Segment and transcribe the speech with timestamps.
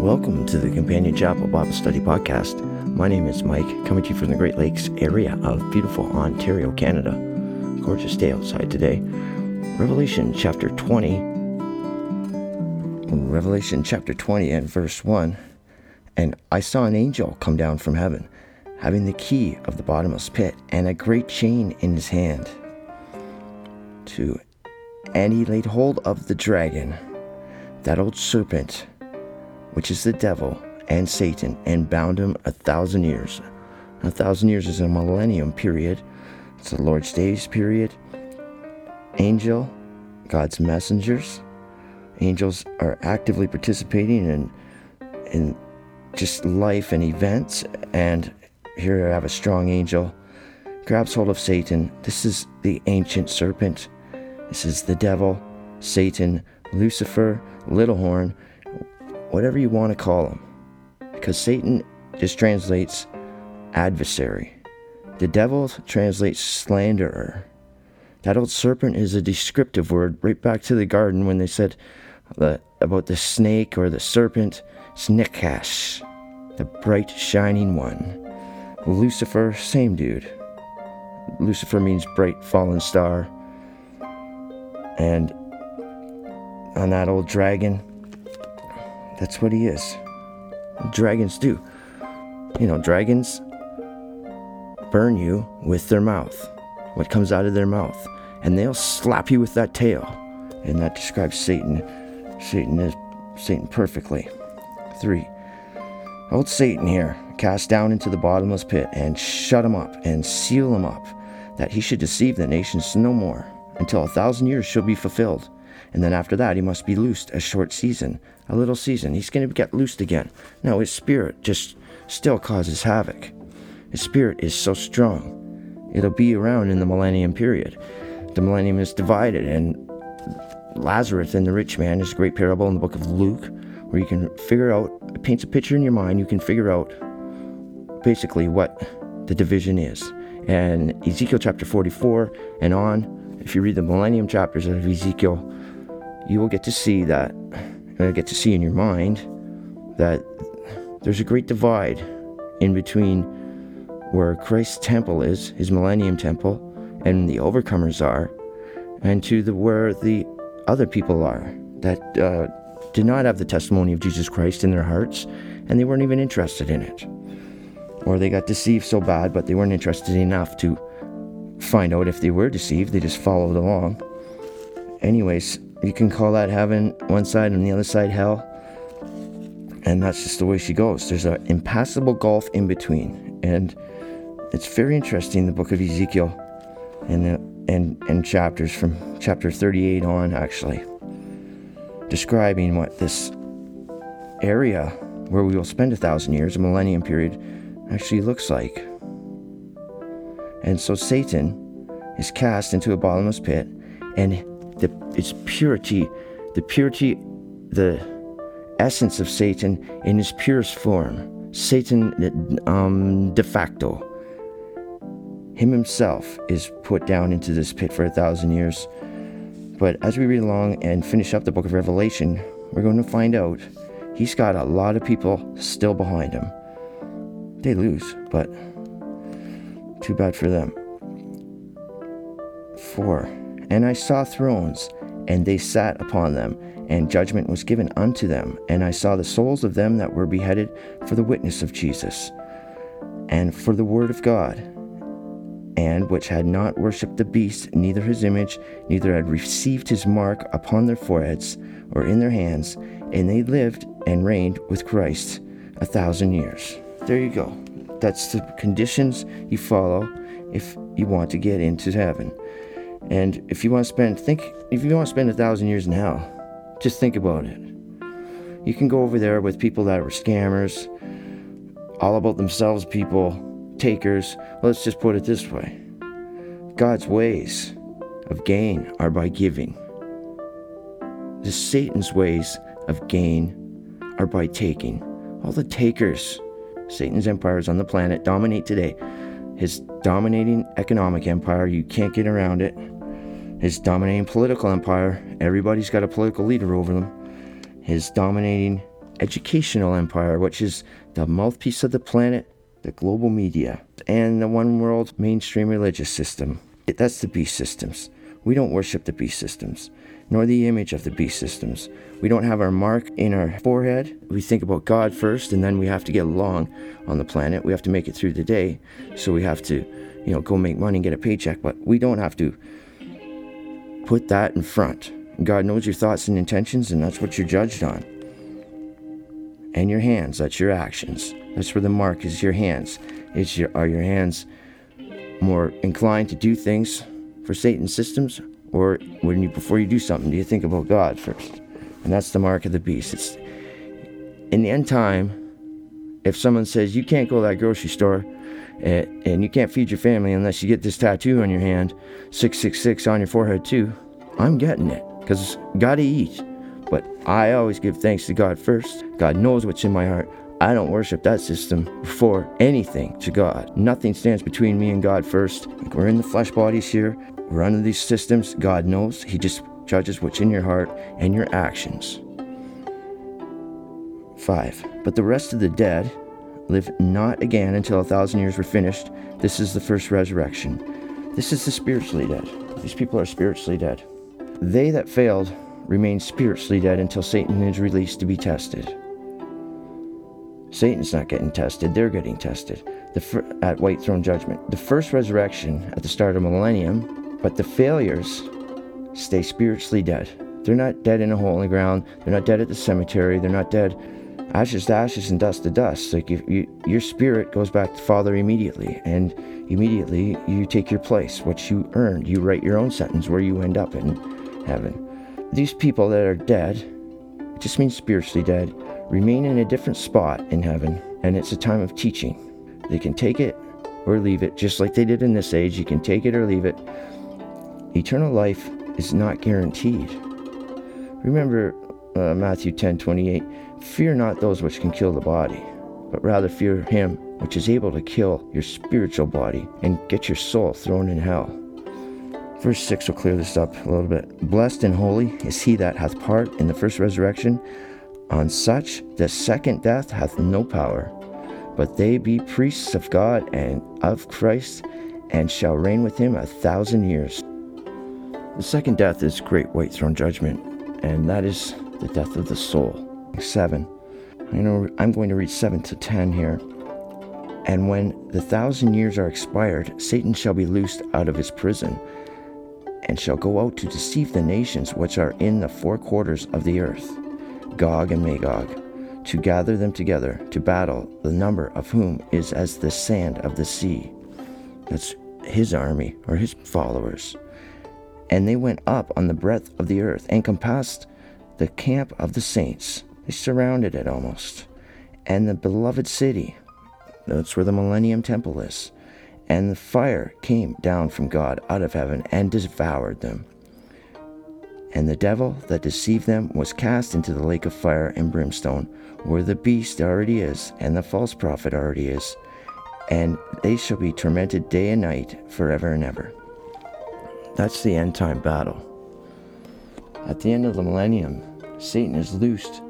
[0.00, 2.58] Welcome to the Companion Chapel Bible Study Podcast.
[2.96, 6.72] My name is Mike, coming to you from the Great Lakes area of beautiful Ontario,
[6.72, 7.10] Canada.
[7.82, 9.00] Gorgeous day outside today.
[9.76, 11.20] Revelation chapter 20.
[13.28, 15.36] Revelation chapter 20 and verse 1.
[16.16, 18.26] And I saw an angel come down from heaven,
[18.78, 22.48] having the key of the bottomless pit and a great chain in his hand.
[24.06, 24.40] To
[25.14, 26.94] and he laid hold of the dragon,
[27.82, 28.86] that old serpent
[29.72, 33.40] which is the devil and Satan, and bound him a thousand years.
[34.02, 36.00] A thousand years is a millennium period.
[36.58, 37.94] It's the Lord's days period.
[39.18, 39.70] Angel,
[40.28, 41.42] God's messengers.
[42.20, 44.52] Angels are actively participating in
[45.32, 45.56] in
[46.14, 47.64] just life and events.
[47.92, 48.32] And
[48.76, 50.14] here I have a strong angel
[50.86, 51.92] grabs hold of Satan.
[52.02, 53.88] This is the ancient serpent.
[54.48, 55.40] This is the devil,
[55.78, 56.42] Satan,
[56.72, 58.34] Lucifer, little horn,
[59.30, 60.42] whatever you want to call him.
[61.12, 61.84] Because Satan
[62.18, 63.06] just translates
[63.74, 64.52] adversary.
[65.18, 67.44] The devil translates slanderer.
[68.22, 71.76] That old serpent is a descriptive word right back to the garden when they said
[72.36, 74.62] the, about the snake or the serpent,
[74.94, 76.06] Snikash,
[76.56, 78.16] the bright shining one.
[78.86, 80.30] Lucifer, same dude.
[81.38, 83.28] Lucifer means bright fallen star.
[84.98, 85.32] And
[86.76, 87.82] on that old dragon,
[89.20, 89.96] that's what he is.
[90.90, 91.62] Dragons do.
[92.58, 93.40] You know, dragons
[94.90, 96.48] burn you with their mouth,
[96.94, 98.08] what comes out of their mouth,
[98.42, 100.02] and they'll slap you with that tail.
[100.64, 101.82] And that describes Satan.
[102.40, 102.94] Satan is
[103.36, 104.28] Satan perfectly.
[105.00, 105.28] Three.
[106.30, 110.74] Old Satan here, cast down into the bottomless pit, and shut him up, and seal
[110.74, 111.04] him up,
[111.56, 115.48] that he should deceive the nations no more, until a thousand years shall be fulfilled.
[115.92, 119.14] And then after that, he must be loosed a short season, a little season.
[119.14, 120.30] He's going to get loosed again.
[120.62, 123.32] No, his spirit just still causes havoc.
[123.90, 125.90] His spirit is so strong.
[125.92, 127.76] It'll be around in the millennium period.
[128.34, 129.76] The millennium is divided, and
[130.76, 133.48] Lazarus and the rich man is a great parable in the book of Luke,
[133.86, 136.70] where you can figure out, it paints a picture in your mind, you can figure
[136.70, 136.92] out
[138.04, 138.80] basically what
[139.26, 140.12] the division is.
[140.46, 145.36] And Ezekiel chapter 44 and on, if you read the millennium chapters of Ezekiel,
[146.30, 147.34] you will get to see that,
[147.98, 149.18] uh, get to see in your mind
[149.98, 150.24] that
[151.02, 151.98] there's a great divide
[152.60, 153.22] in between
[154.12, 156.54] where Christ's temple is, his millennium temple,
[157.04, 158.30] and the overcomers are,
[159.02, 160.24] and to the where the
[160.68, 162.46] other people are that uh,
[162.92, 165.24] did not have the testimony of Jesus Christ in their hearts,
[165.68, 167.06] and they weren't even interested in it,
[168.06, 170.78] or they got deceived so bad, but they weren't interested enough to
[171.58, 172.92] find out if they were deceived.
[172.92, 174.00] They just followed along.
[175.02, 178.46] Anyways, you can call that heaven one side and the other side hell.
[179.84, 181.08] And that's just the way she goes.
[181.08, 183.40] There's an impassable gulf in between.
[183.42, 183.74] And
[184.52, 186.38] it's very interesting, the book of Ezekiel
[187.08, 190.84] and, uh, and, and chapters from chapter 38 on, actually,
[192.08, 193.30] describing what this
[194.42, 194.88] area
[195.28, 197.40] where we will spend a thousand years, a millennium period,
[197.90, 198.76] actually looks like.
[200.62, 203.66] And so Satan is cast into a bottomless pit,
[204.16, 204.44] and
[204.80, 206.08] the, its purity,
[206.54, 207.14] the purity,
[207.68, 208.00] the
[208.78, 214.06] essence of Satan in his purest form, Satan um, de facto.
[215.54, 218.88] Him himself is put down into this pit for a thousand years.
[219.78, 222.42] But as we read along and finish up the book of Revelation,
[222.72, 223.60] we're going to find out
[224.14, 226.50] he's got a lot of people still behind him.
[227.58, 228.50] They lose, but
[230.02, 230.72] too bad for them.
[232.78, 233.28] Four.
[233.70, 234.90] And I saw thrones,
[235.28, 236.58] and they sat upon them,
[236.88, 238.58] and judgment was given unto them.
[238.68, 240.68] And I saw the souls of them that were beheaded
[241.06, 242.30] for the witness of Jesus,
[243.28, 244.58] and for the word of God,
[245.76, 250.48] and which had not worshipped the beast, neither his image, neither had received his mark
[250.52, 251.56] upon their foreheads
[251.92, 252.76] or in their hands,
[253.12, 255.40] and they lived and reigned with Christ
[255.76, 256.76] a thousand years.
[257.06, 257.56] There you go.
[258.00, 260.08] That's the conditions you follow
[260.52, 262.32] if you want to get into heaven.
[263.08, 265.86] And if you want to spend think if you want to spend a thousand years
[265.86, 266.20] in hell,
[266.80, 267.58] just think about it.
[268.64, 270.86] You can go over there with people that are scammers,
[272.00, 274.36] all about themselves people, takers.
[274.62, 275.80] Let's just put it this way.
[276.76, 277.74] God's ways
[278.26, 279.76] of gain are by giving.
[281.42, 283.56] The Satan's ways of gain
[284.18, 285.02] are by taking.
[285.42, 286.38] All the takers,
[286.88, 288.94] Satan's empires on the planet dominate today.
[289.56, 292.74] His dominating economic empire, you can't get around it
[293.60, 297.62] his dominating political empire, everybody's got a political leader over them.
[297.82, 298.82] His dominating
[299.20, 300.82] educational empire, which is
[301.14, 302.50] the mouthpiece of the planet,
[302.82, 306.58] the global media, and the one world mainstream religious system.
[306.86, 308.08] That's the beast systems.
[308.44, 309.90] We don't worship the beast systems,
[310.30, 311.90] nor the image of the beast systems.
[312.22, 314.18] We don't have our mark in our forehead.
[314.30, 316.74] We think about God first, and then we have to get along
[317.06, 317.66] on the planet.
[317.66, 318.80] We have to make it through the day.
[319.16, 319.84] So we have to,
[320.24, 321.60] you know, go make money and get a paycheck.
[321.60, 322.56] But we don't have to
[324.10, 325.12] put that in front.
[325.44, 328.04] God knows your thoughts and intentions, and that's what you're judged on.
[329.72, 331.32] And your hands, that's your actions.
[331.54, 332.98] That's where the mark is your hands.
[333.36, 334.46] Is your, are your hands
[335.40, 337.04] more inclined to do things
[337.46, 338.40] for Satan's systems,
[338.72, 341.62] or when you before you do something, do you think about God first?
[342.02, 343.14] And that's the mark of the beast.
[343.14, 343.36] It's
[344.50, 345.30] in the end time.
[346.24, 348.26] If someone says you can't go to that grocery store
[348.82, 351.90] and, and you can't feed your family unless you get this tattoo on your hand,
[352.30, 353.92] 666 on your forehead too,
[354.38, 356.42] I'm getting it because gotta eat.
[356.90, 359.04] But I always give thanks to God first.
[359.16, 360.28] God knows what's in my heart.
[360.60, 363.74] I don't worship that system before anything to God.
[363.76, 365.68] Nothing stands between me and God first.
[365.94, 367.16] We're in the flesh bodies here.
[367.50, 368.54] We're under these systems.
[368.56, 369.22] God knows.
[369.22, 372.20] He just judges what's in your heart and your actions.
[374.38, 374.84] 5.
[375.02, 376.10] But the rest of the dead
[376.70, 379.10] live not again until a thousand years were finished.
[379.38, 381.34] This is the first resurrection.
[381.34, 382.48] This is the spiritually dead.
[382.82, 384.02] These people are spiritually dead.
[384.62, 385.52] They that failed
[385.86, 388.96] remain spiritually dead until Satan is released to be tested.
[390.70, 392.82] Satan's not getting tested, they're getting tested
[393.14, 394.70] the fir- at White Throne Judgment.
[394.70, 398.42] The first resurrection at the start of millennium, but the failures
[399.14, 400.30] stay spiritually dead.
[400.64, 403.38] They're not dead in a hole in the ground, they're not dead at the cemetery,
[403.38, 403.96] they're not dead
[404.54, 406.12] ashes to ashes and dust to dust.
[406.12, 409.32] Like you, you, your spirit goes back to Father immediately, and
[409.68, 412.26] immediately you take your place, what you earned.
[412.28, 414.16] You write your own sentence where you end up in
[414.66, 415.06] heaven.
[415.52, 418.72] These people that are dead, it just means spiritually dead,
[419.10, 422.46] remain in a different spot in heaven, and it's a time of teaching.
[422.88, 423.56] They can take it
[424.06, 425.78] or leave it, just like they did in this age.
[425.78, 426.76] You can take it or leave it.
[427.94, 430.10] Eternal life is not guaranteed.
[431.22, 431.74] Remember
[432.16, 433.42] uh, Matthew 10 28
[433.82, 435.62] Fear not those which can kill the body,
[436.10, 440.36] but rather fear him which is able to kill your spiritual body and get your
[440.36, 441.50] soul thrown in hell.
[442.60, 444.38] Verse 6 will clear this up a little bit.
[444.50, 447.58] Blessed and holy is he that hath part in the first resurrection.
[448.30, 451.10] On such the second death hath no power,
[451.76, 454.84] but they be priests of God and of Christ,
[455.30, 457.42] and shall reign with him a thousand years.
[458.56, 460.60] The second death is great white throne judgment,
[461.02, 463.09] and that is the death of the soul.
[463.38, 463.86] 7.
[464.52, 466.60] I know I'm going to read 7 to 10 here.
[467.66, 471.98] And when the thousand years are expired, Satan shall be loosed out of his prison,
[473.04, 476.64] and shall go out to deceive the nations which are in the four quarters of
[476.64, 477.08] the earth
[477.76, 482.78] Gog and Magog, to gather them together to battle, the number of whom is as
[482.78, 484.10] the sand of the sea.
[484.88, 487.36] That's his army or his followers.
[488.28, 491.06] And they went up on the breadth of the earth and compassed
[491.58, 493.04] the camp of the saints.
[493.30, 494.66] They surrounded it almost.
[495.24, 496.56] And the beloved city,
[497.28, 498.90] that's where the Millennium Temple is.
[499.48, 503.46] And the fire came down from God out of heaven and devoured them.
[504.94, 508.86] And the devil that deceived them was cast into the lake of fire and brimstone,
[509.22, 512.36] where the beast already is, and the false prophet already is,
[513.10, 516.32] and they shall be tormented day and night forever and ever.
[517.54, 518.84] That's the end time battle.
[520.26, 521.44] At the end of the millennium,
[521.78, 522.82] Satan is loosed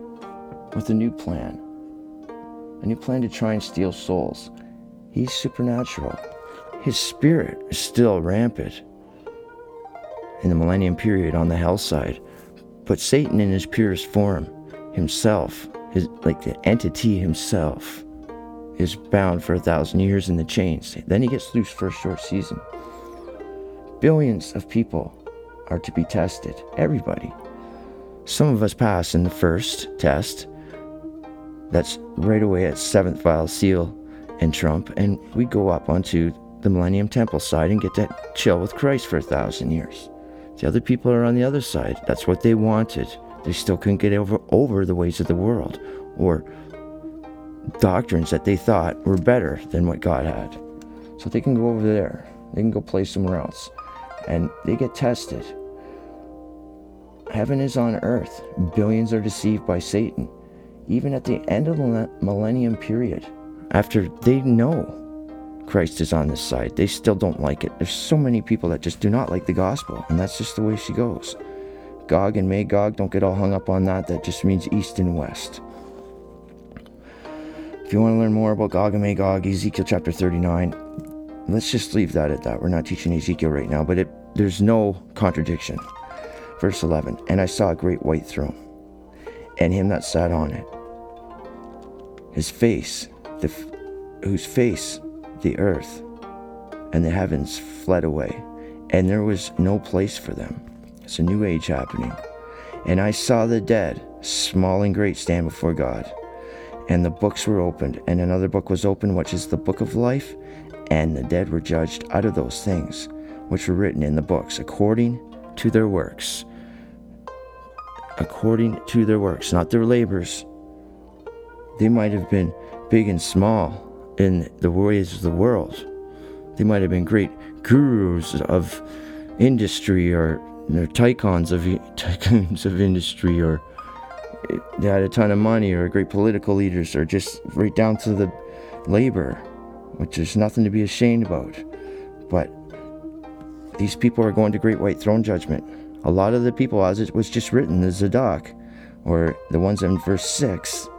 [0.74, 1.60] with a new plan.
[2.82, 4.50] A new plan to try and steal souls.
[5.12, 6.18] He's supernatural.
[6.82, 8.82] His spirit is still rampant
[10.42, 12.20] in the millennium period on the hell side.
[12.84, 14.46] But Satan, in his purest form,
[14.94, 18.04] himself, his, like the entity himself,
[18.78, 20.96] is bound for a thousand years in the chains.
[21.06, 22.58] Then he gets loose for a short season.
[24.00, 25.14] Billions of people
[25.68, 26.54] are to be tested.
[26.78, 27.32] Everybody.
[28.24, 30.46] Some of us pass in the first test.
[31.70, 33.96] That's right away at seventh vial seal
[34.40, 38.58] and trump, and we go up onto the Millennium Temple side and get to chill
[38.58, 40.10] with Christ for a thousand years.
[40.58, 42.00] The other people are on the other side.
[42.06, 43.08] That's what they wanted.
[43.44, 45.80] They still couldn't get over, over the ways of the world
[46.18, 46.44] or
[47.78, 50.52] doctrines that they thought were better than what God had.
[51.18, 52.26] So they can go over there.
[52.54, 53.70] They can go play somewhere else.
[54.28, 55.44] And they get tested.
[57.30, 58.42] Heaven is on earth.
[58.74, 60.28] Billions are deceived by Satan.
[60.90, 63.26] Even at the end of the millennium period,
[63.70, 64.96] after they know
[65.70, 66.74] Christ is on this side.
[66.74, 67.70] They still don't like it.
[67.78, 70.62] There's so many people that just do not like the gospel, and that's just the
[70.62, 71.36] way she goes.
[72.08, 74.08] Gog and Magog, don't get all hung up on that.
[74.08, 75.60] That just means east and west.
[77.84, 80.74] If you want to learn more about Gog and Magog, Ezekiel chapter 39,
[81.46, 82.60] let's just leave that at that.
[82.60, 85.78] We're not teaching Ezekiel right now, but it, there's no contradiction.
[86.60, 88.56] Verse 11 And I saw a great white throne,
[89.58, 90.66] and him that sat on it.
[92.32, 93.08] His face,
[93.40, 93.48] the,
[94.22, 95.00] whose face
[95.42, 96.02] the earth
[96.92, 98.42] and the heavens fled away,
[98.90, 100.60] and there was no place for them.
[101.02, 102.12] It's a new age happening.
[102.86, 106.10] And I saw the dead, small and great, stand before God.
[106.88, 109.94] And the books were opened, and another book was opened, which is the book of
[109.94, 110.34] life,
[110.90, 113.08] and the dead were judged out of those things
[113.48, 115.20] which were written in the books, according
[115.56, 116.44] to their works.
[118.18, 120.44] According to their works, not their labors.
[121.80, 122.52] They might have been
[122.90, 123.86] big and small
[124.18, 125.86] in the ways of the world,
[126.56, 127.30] they might have been great
[127.62, 128.82] gurus of
[129.38, 131.62] industry or you know, tycoons of
[131.96, 133.62] tycoons of industry or
[134.50, 137.96] eh, they had a ton of money or great political leaders or just right down
[137.96, 138.30] to the
[138.86, 139.36] labor,
[139.96, 141.56] which is nothing to be ashamed about.
[142.28, 142.50] But
[143.78, 145.64] these people are going to great white throne judgment.
[146.04, 148.52] A lot of the people, as it was just written, the Zadok,
[149.06, 150.90] or the ones in verse 6,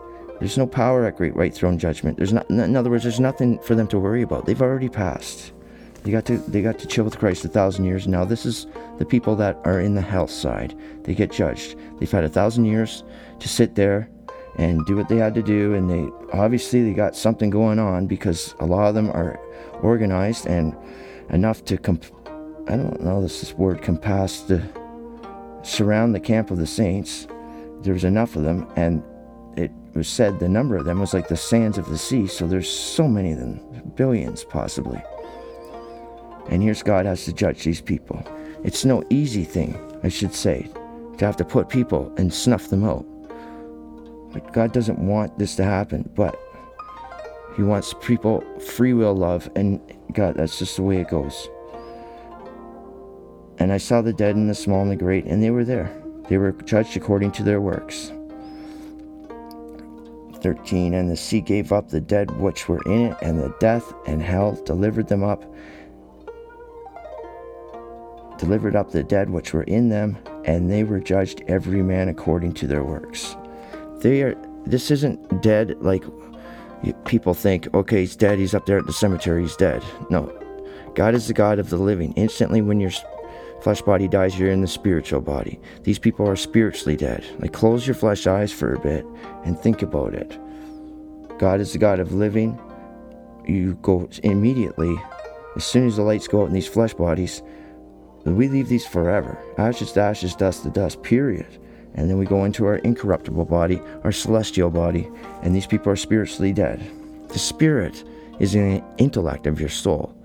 [0.42, 2.18] there's no power at Great White Throne Judgment.
[2.18, 2.50] There's not.
[2.50, 4.48] In other words, there's nothing for them to worry about.
[4.48, 5.54] They've already passed.
[6.02, 8.08] They got to they got to chill with Christ a thousand years.
[8.08, 8.66] Now this is
[8.98, 10.76] the people that are in the hell side.
[11.04, 11.76] They get judged.
[12.00, 13.04] They've had a thousand years
[13.40, 14.10] to sit there
[14.58, 18.08] and do what they had to do, and they obviously they got something going on
[18.08, 19.40] because a lot of them are
[19.84, 20.76] organized and
[21.30, 22.04] enough to comp.
[22.68, 24.68] I don't know this, this word compass to
[25.62, 27.28] surround the camp of the saints.
[27.82, 29.04] There's enough of them, and
[29.58, 32.48] it was said the number of them was like the sands of the sea, so
[32.48, 33.60] there's so many of them,
[33.96, 35.02] billions possibly.
[36.50, 38.26] And here's God has to judge these people.
[38.64, 40.70] It's no easy thing, I should say,
[41.18, 43.06] to have to put people and snuff them out.
[44.32, 46.40] But God doesn't want this to happen, but
[47.56, 49.82] He wants people free will love, and
[50.14, 51.50] God, that's just the way it goes.
[53.58, 55.92] And I saw the dead and the small and the great, and they were there.
[56.30, 58.12] They were judged according to their works.
[60.42, 63.94] 13 And the sea gave up the dead which were in it, and the death
[64.08, 65.44] and hell delivered them up,
[68.38, 72.54] delivered up the dead which were in them, and they were judged every man according
[72.54, 73.36] to their works.
[74.00, 74.36] They are.
[74.66, 76.04] This isn't dead like
[77.06, 77.74] people think.
[77.74, 78.40] Okay, he's dead.
[78.40, 79.44] He's up there at the cemetery.
[79.44, 79.84] He's dead.
[80.10, 80.32] No,
[80.96, 82.14] God is the God of the living.
[82.14, 82.92] Instantly, when your
[83.62, 85.60] flesh body dies, you're in the spiritual body.
[85.84, 87.24] These people are spiritually dead.
[87.40, 89.06] Like, close your flesh eyes for a bit
[89.46, 90.38] and think about it.
[91.38, 92.60] God is the God of living.
[93.48, 94.96] You go immediately,
[95.56, 97.42] as soon as the lights go out in these flesh bodies,
[98.24, 99.38] we leave these forever.
[99.58, 101.48] Ashes to ashes, dust to dust, period.
[101.96, 105.10] And then we go into our incorruptible body, our celestial body,
[105.42, 106.80] and these people are spiritually dead.
[107.30, 108.04] The spirit
[108.40, 110.16] is in the intellect of your soul.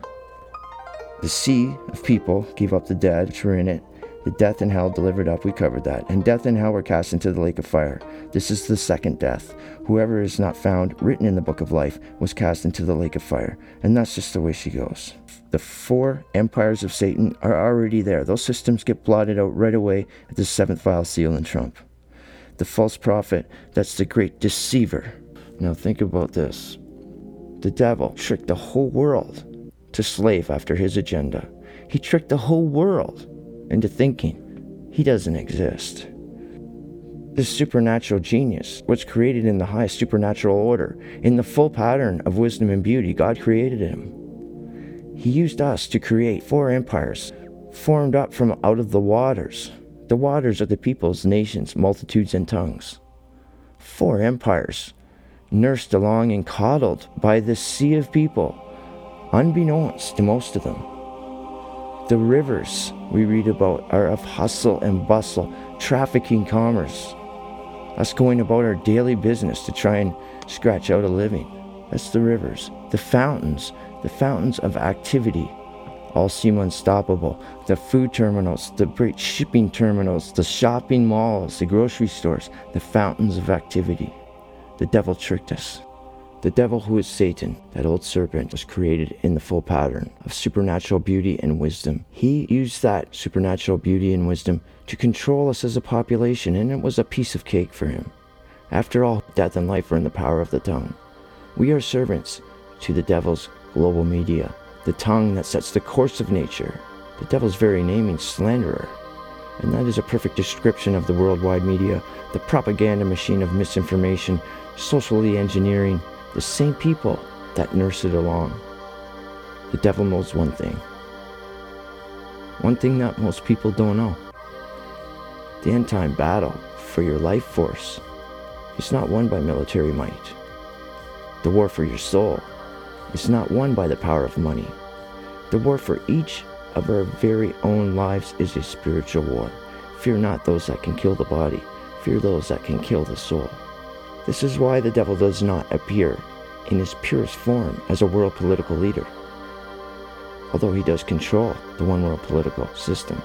[1.26, 3.82] The sea of people gave up the dead which were in it.
[4.24, 5.44] The death and hell delivered up.
[5.44, 6.08] We covered that.
[6.08, 8.00] And death and hell were cast into the lake of fire.
[8.30, 9.52] This is the second death.
[9.86, 13.16] Whoever is not found written in the book of life was cast into the lake
[13.16, 13.58] of fire.
[13.82, 15.14] And that's just the way she goes.
[15.50, 18.22] The four empires of Satan are already there.
[18.22, 21.76] Those systems get blotted out right away at the seventh vial seal and trump.
[22.58, 25.12] The false prophet, that's the great deceiver.
[25.58, 26.78] Now think about this.
[27.58, 29.44] The devil tricked the whole world
[29.96, 31.48] to slave after his agenda.
[31.88, 33.26] He tricked the whole world
[33.70, 36.06] into thinking he doesn't exist.
[37.32, 42.38] This supernatural genius was created in the highest supernatural order, in the full pattern of
[42.38, 43.12] wisdom and beauty.
[43.14, 45.14] God created him.
[45.16, 47.32] He used us to create four empires
[47.72, 49.70] formed up from out of the waters.
[50.08, 53.00] The waters are the peoples, nations, multitudes, and tongues.
[53.78, 54.92] Four empires,
[55.50, 58.62] nursed along and coddled by this sea of people,
[59.32, 60.76] unbeknownst to most of them.
[62.08, 67.14] The rivers we read about are of hustle and bustle, trafficking commerce.
[67.96, 70.14] Us going about our daily business to try and
[70.46, 71.50] scratch out a living.
[71.90, 72.70] That's the rivers.
[72.90, 75.50] The fountains, the fountains of activity,
[76.14, 77.40] all seem unstoppable.
[77.66, 83.36] The food terminals, the great shipping terminals, the shopping malls, the grocery stores, the fountains
[83.36, 84.14] of activity.
[84.78, 85.82] The devil tricked us.
[86.42, 90.34] The devil, who is Satan, that old serpent, was created in the full pattern of
[90.34, 92.04] supernatural beauty and wisdom.
[92.10, 96.82] He used that supernatural beauty and wisdom to control us as a population, and it
[96.82, 98.12] was a piece of cake for him.
[98.70, 100.94] After all, death and life are in the power of the tongue.
[101.56, 102.42] We are servants
[102.80, 106.78] to the devil's global media, the tongue that sets the course of nature.
[107.18, 108.88] The devil's very name means slanderer.
[109.60, 112.02] And that is a perfect description of the worldwide media,
[112.34, 114.40] the propaganda machine of misinformation,
[114.76, 116.00] socially engineering,
[116.36, 117.18] the same people
[117.54, 118.52] that nurse it along.
[119.70, 120.74] The devil knows one thing.
[122.60, 124.14] One thing that most people don't know.
[125.62, 128.02] The end time battle for your life force
[128.76, 130.12] is not won by military might.
[131.42, 132.38] The war for your soul
[133.14, 134.68] is not won by the power of money.
[135.48, 139.50] The war for each of our very own lives is a spiritual war.
[140.00, 141.62] Fear not those that can kill the body,
[142.02, 143.48] fear those that can kill the soul.
[144.26, 146.18] This is why the devil does not appear
[146.70, 149.06] in his purest form as a world political leader.
[150.52, 153.22] Although he does control the one world political system,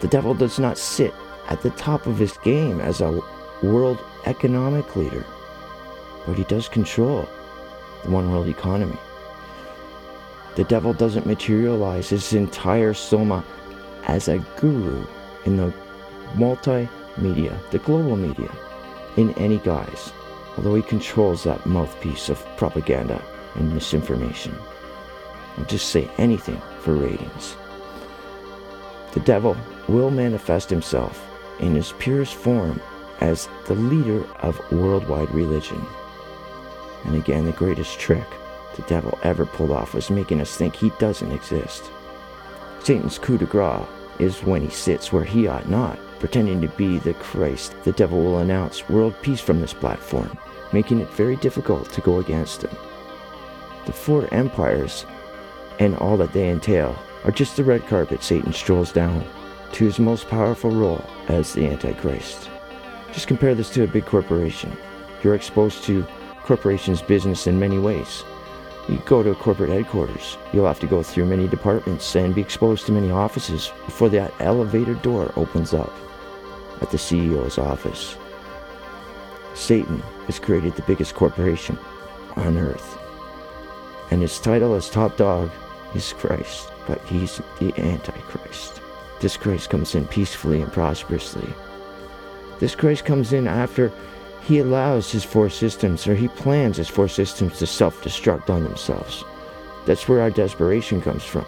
[0.00, 1.14] the devil does not sit
[1.48, 3.20] at the top of his game as a
[3.62, 5.24] world economic leader,
[6.26, 7.26] but he does control
[8.04, 8.98] the one world economy.
[10.56, 13.44] The devil doesn't materialize his entire soma
[14.04, 15.06] as a guru
[15.46, 15.72] in the
[16.34, 18.50] multimedia, the global media,
[19.16, 20.12] in any guise,
[20.58, 23.22] although he controls that mouthpiece of propaganda
[23.54, 24.52] and misinformation.
[25.56, 27.54] I'll just say anything for ratings.
[29.12, 31.24] The devil will manifest himself
[31.60, 32.80] in his purest form
[33.20, 35.80] as the leader of worldwide religion.
[37.04, 38.26] And again, the greatest trick
[38.74, 41.88] the devil ever pulled off was making us think he doesn't exist.
[42.82, 43.86] Satan's coup de grace
[44.18, 47.74] is when he sits where he ought not, pretending to be the Christ.
[47.84, 50.36] The devil will announce world peace from this platform,
[50.72, 52.76] making it very difficult to go against him.
[53.86, 55.06] The four empires
[55.78, 59.24] and all that they entail are just the red carpet Satan strolls down
[59.72, 62.50] to his most powerful role as the Antichrist.
[63.12, 64.76] Just compare this to a big corporation.
[65.22, 66.06] You're exposed to
[66.42, 68.24] corporation's business in many ways.
[68.88, 72.40] You go to a corporate headquarters, you'll have to go through many departments and be
[72.40, 75.92] exposed to many offices before that elevator door opens up
[76.80, 78.16] at the CEO's office.
[79.54, 81.78] Satan has created the biggest corporation
[82.36, 82.98] on earth,
[84.10, 85.50] and his title as top dog
[85.94, 88.80] is Christ, but he's the Antichrist.
[89.20, 91.48] This Christ comes in peacefully and prosperously.
[92.60, 93.92] This Christ comes in after
[94.42, 98.64] he allows his four systems, or he plans his four systems to self destruct on
[98.64, 99.24] themselves.
[99.86, 101.44] That's where our desperation comes from.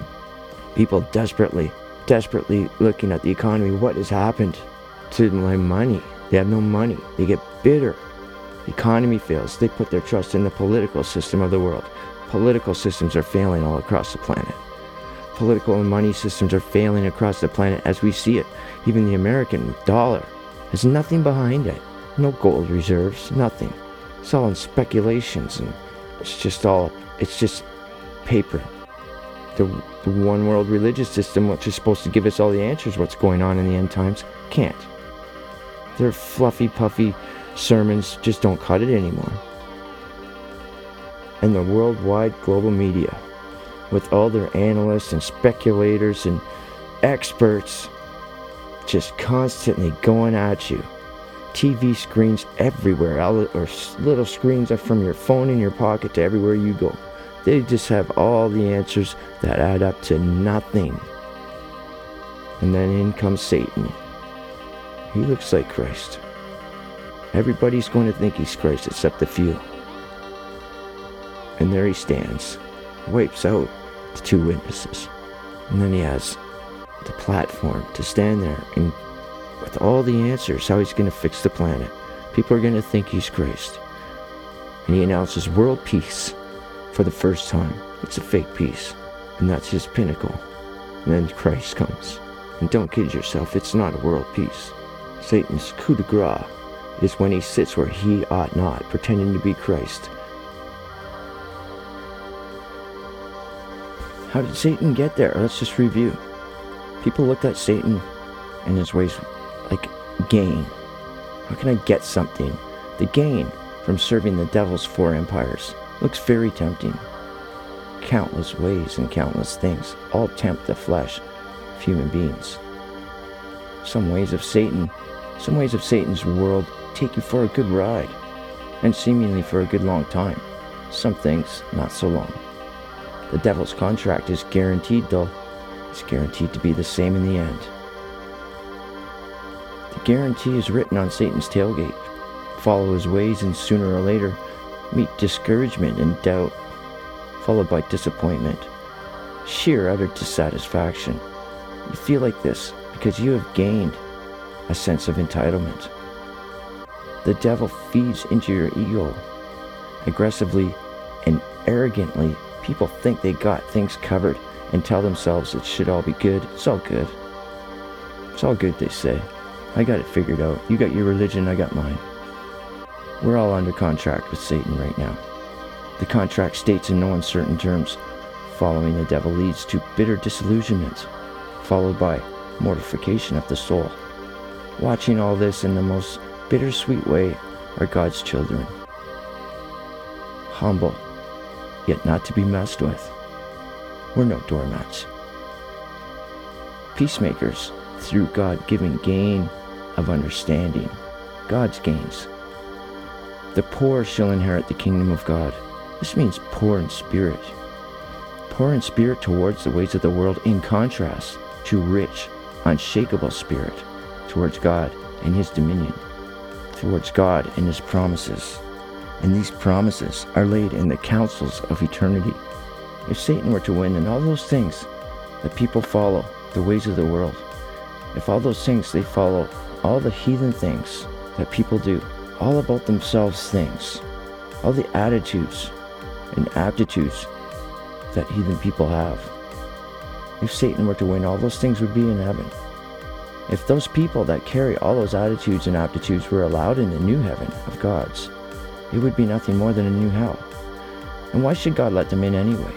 [0.74, 1.70] People desperately,
[2.06, 3.70] desperately looking at the economy.
[3.70, 4.58] What has happened
[5.12, 6.02] to my money?
[6.30, 6.96] They have no money.
[7.16, 7.96] They get bitter.
[8.66, 9.58] The economy fails.
[9.58, 11.84] They put their trust in the political system of the world.
[12.28, 14.54] Political systems are failing all across the planet.
[15.34, 18.46] Political and money systems are failing across the planet as we see it.
[18.86, 20.24] Even the American dollar
[20.70, 21.80] has nothing behind it.
[22.18, 23.72] No gold reserves, nothing.
[24.20, 25.72] It's all in speculations and
[26.20, 27.64] it's just all, it's just
[28.26, 28.62] paper.
[29.56, 29.64] The,
[30.04, 33.14] the one world religious system, which is supposed to give us all the answers what's
[33.14, 34.76] going on in the end times, can't.
[36.00, 37.14] Their fluffy, puffy
[37.56, 39.32] sermons just don't cut it anymore.
[41.42, 43.14] And the worldwide global media,
[43.92, 46.40] with all their analysts and speculators and
[47.02, 47.90] experts,
[48.86, 50.82] just constantly going at you
[51.52, 56.72] TV screens everywhere, or little screens from your phone in your pocket to everywhere you
[56.72, 56.96] go.
[57.44, 60.98] They just have all the answers that add up to nothing.
[62.62, 63.92] And then in comes Satan.
[65.12, 66.20] He looks like Christ.
[67.32, 69.58] Everybody's going to think he's Christ except a few.
[71.58, 72.58] And there he stands,
[73.08, 73.68] wipes out
[74.14, 75.08] the two witnesses.
[75.68, 76.36] And then he has
[77.04, 78.92] the platform to stand there and
[79.60, 81.90] with all the answers how he's going to fix the planet.
[82.34, 83.78] People are going to think he's Christ.
[84.86, 86.34] And he announces world peace
[86.92, 87.74] for the first time.
[88.02, 88.94] It's a fake peace,
[89.38, 90.34] and that's his pinnacle.
[91.04, 92.18] And then Christ comes.
[92.60, 94.72] And don't kid yourself, it's not a world peace.
[95.20, 96.44] Satan's coup de grace
[97.02, 100.10] is when he sits where he ought not, pretending to be Christ.
[104.30, 105.32] How did Satan get there?
[105.34, 106.16] Let's just review.
[107.02, 108.00] People looked at Satan
[108.66, 109.18] and his ways
[109.70, 109.88] like
[110.28, 110.64] gain.
[111.48, 112.56] How can I get something?
[112.98, 113.50] The gain
[113.84, 116.96] from serving the devil's four empires looks very tempting.
[118.02, 122.58] Countless ways and countless things all tempt the flesh of human beings.
[123.84, 124.90] Some ways of Satan,
[125.38, 128.10] some ways of Satan's world take you for a good ride,
[128.82, 130.40] and seemingly for a good long time.
[130.90, 132.32] Some things not so long.
[133.30, 135.30] The devil's contract is guaranteed, though.
[135.90, 137.58] It's guaranteed to be the same in the end.
[139.92, 141.94] The guarantee is written on Satan's tailgate.
[142.60, 144.36] Follow his ways, and sooner or later,
[144.92, 146.52] meet discouragement and doubt,
[147.44, 148.58] followed by disappointment,
[149.46, 151.18] sheer utter dissatisfaction.
[151.88, 153.94] You feel like this because you have gained
[154.68, 155.88] a sense of entitlement.
[157.24, 159.14] The devil feeds into your ego.
[160.06, 160.74] aggressively,
[161.26, 164.36] and arrogantly, people think they got things covered
[164.72, 166.42] and tell themselves it should all be good.
[166.54, 167.08] It's all good.
[168.32, 169.20] It's all good, they say.
[169.76, 170.60] I got it figured out.
[170.68, 171.98] You got your religion, I got mine.
[173.22, 175.16] We're all under contract with Satan right now.
[176.00, 177.96] The contract states in no uncertain terms
[178.56, 181.06] following the devil leads to bitter disillusionment,
[181.62, 182.20] followed by
[182.60, 183.90] mortification of the soul.
[184.78, 187.36] Watching all this in the most bittersweet way
[187.78, 188.66] are God's children.
[190.50, 190.94] Humble,
[191.86, 193.10] yet not to be messed with.
[194.16, 195.06] We're no doormats.
[196.96, 199.48] Peacemakers through God giving gain
[199.96, 200.90] of understanding,
[201.48, 202.26] God's gains.
[203.54, 205.54] The poor shall inherit the kingdom of God.
[205.98, 207.40] This means poor in spirit.
[208.50, 212.28] Poor in spirit towards the ways of the world, in contrast to rich,
[212.64, 213.74] unshakable spirit
[214.28, 214.92] towards God
[215.22, 215.94] and His dominion,
[216.76, 218.58] towards God and His promises.
[219.22, 222.32] And these promises are laid in the counsels of eternity.
[223.10, 224.86] If Satan were to win in all those things
[225.42, 227.36] that people follow, the ways of the world,
[228.16, 229.48] if all those things they follow,
[229.84, 232.02] all the heathen things that people do,
[232.40, 234.00] all about themselves things,
[234.62, 235.70] all the attitudes
[236.36, 237.26] and aptitudes
[238.14, 239.20] that heathen people have.
[240.42, 242.46] If Satan were to win, all those things would be in heaven.
[243.50, 247.20] If those people that carry all those attitudes and aptitudes were allowed in the new
[247.20, 248.30] heaven of God's,
[248.92, 250.38] it would be nothing more than a new hell.
[251.32, 252.72] And why should God let them in anyway?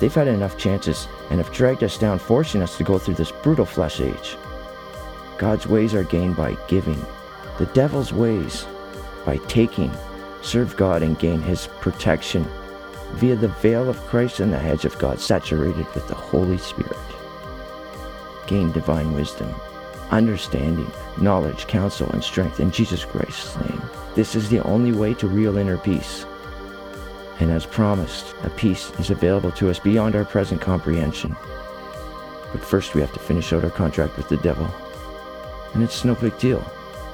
[0.00, 3.30] They've had enough chances and have dragged us down, forcing us to go through this
[3.30, 4.36] brutal flesh age.
[5.38, 7.00] God's ways are gained by giving,
[7.58, 8.66] the devil's ways
[9.24, 9.92] by taking.
[10.42, 12.48] Serve God and gain his protection
[13.14, 16.96] via the veil of Christ and the hedge of God saturated with the Holy Spirit.
[18.46, 19.54] Gain divine wisdom,
[20.10, 23.82] understanding, knowledge, counsel, and strength in Jesus Christ's name.
[24.14, 26.26] This is the only way to real inner peace.
[27.40, 31.34] And as promised, a peace is available to us beyond our present comprehension.
[32.52, 34.68] But first, we have to finish out our contract with the devil.
[35.74, 36.64] And it's no big deal.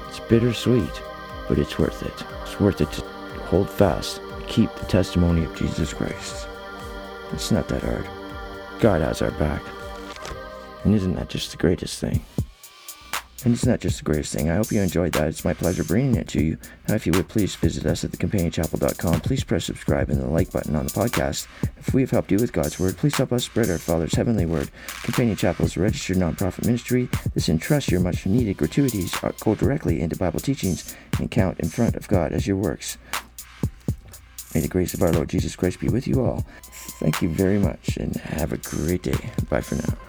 [0.09, 1.03] It's bittersweet,
[1.49, 2.25] but it's worth it.
[2.43, 3.03] It's worth it to
[3.47, 6.49] hold fast, keep the testimony of Jesus Christ.
[7.33, 8.09] It's not that hard.
[8.81, 9.63] God has our back.
[10.85, 12.25] And isn't that just the greatest thing?
[13.45, 14.51] And it's not just the greatest thing.
[14.51, 15.29] I hope you enjoyed that.
[15.29, 16.59] It's my pleasure bringing it to you.
[16.89, 19.21] Now, if you would please visit us at thecompanion.chapel.com.
[19.21, 21.47] Please press subscribe and the like button on the podcast.
[21.77, 24.47] If we have helped you with God's Word, please help us spread our Father's heavenly
[24.47, 24.71] word.
[25.05, 27.09] Companion Chapel is a registered nonprofit ministry.
[27.35, 31.69] This entrusts your much needed gratuities uh, go directly into Bible teachings and count in
[31.69, 32.99] front of God as your works.
[34.55, 36.47] May the grace of our Lord Jesus Christ be with you all.
[37.01, 39.31] Thank you very much and have a great day.
[39.49, 40.08] Bye for now.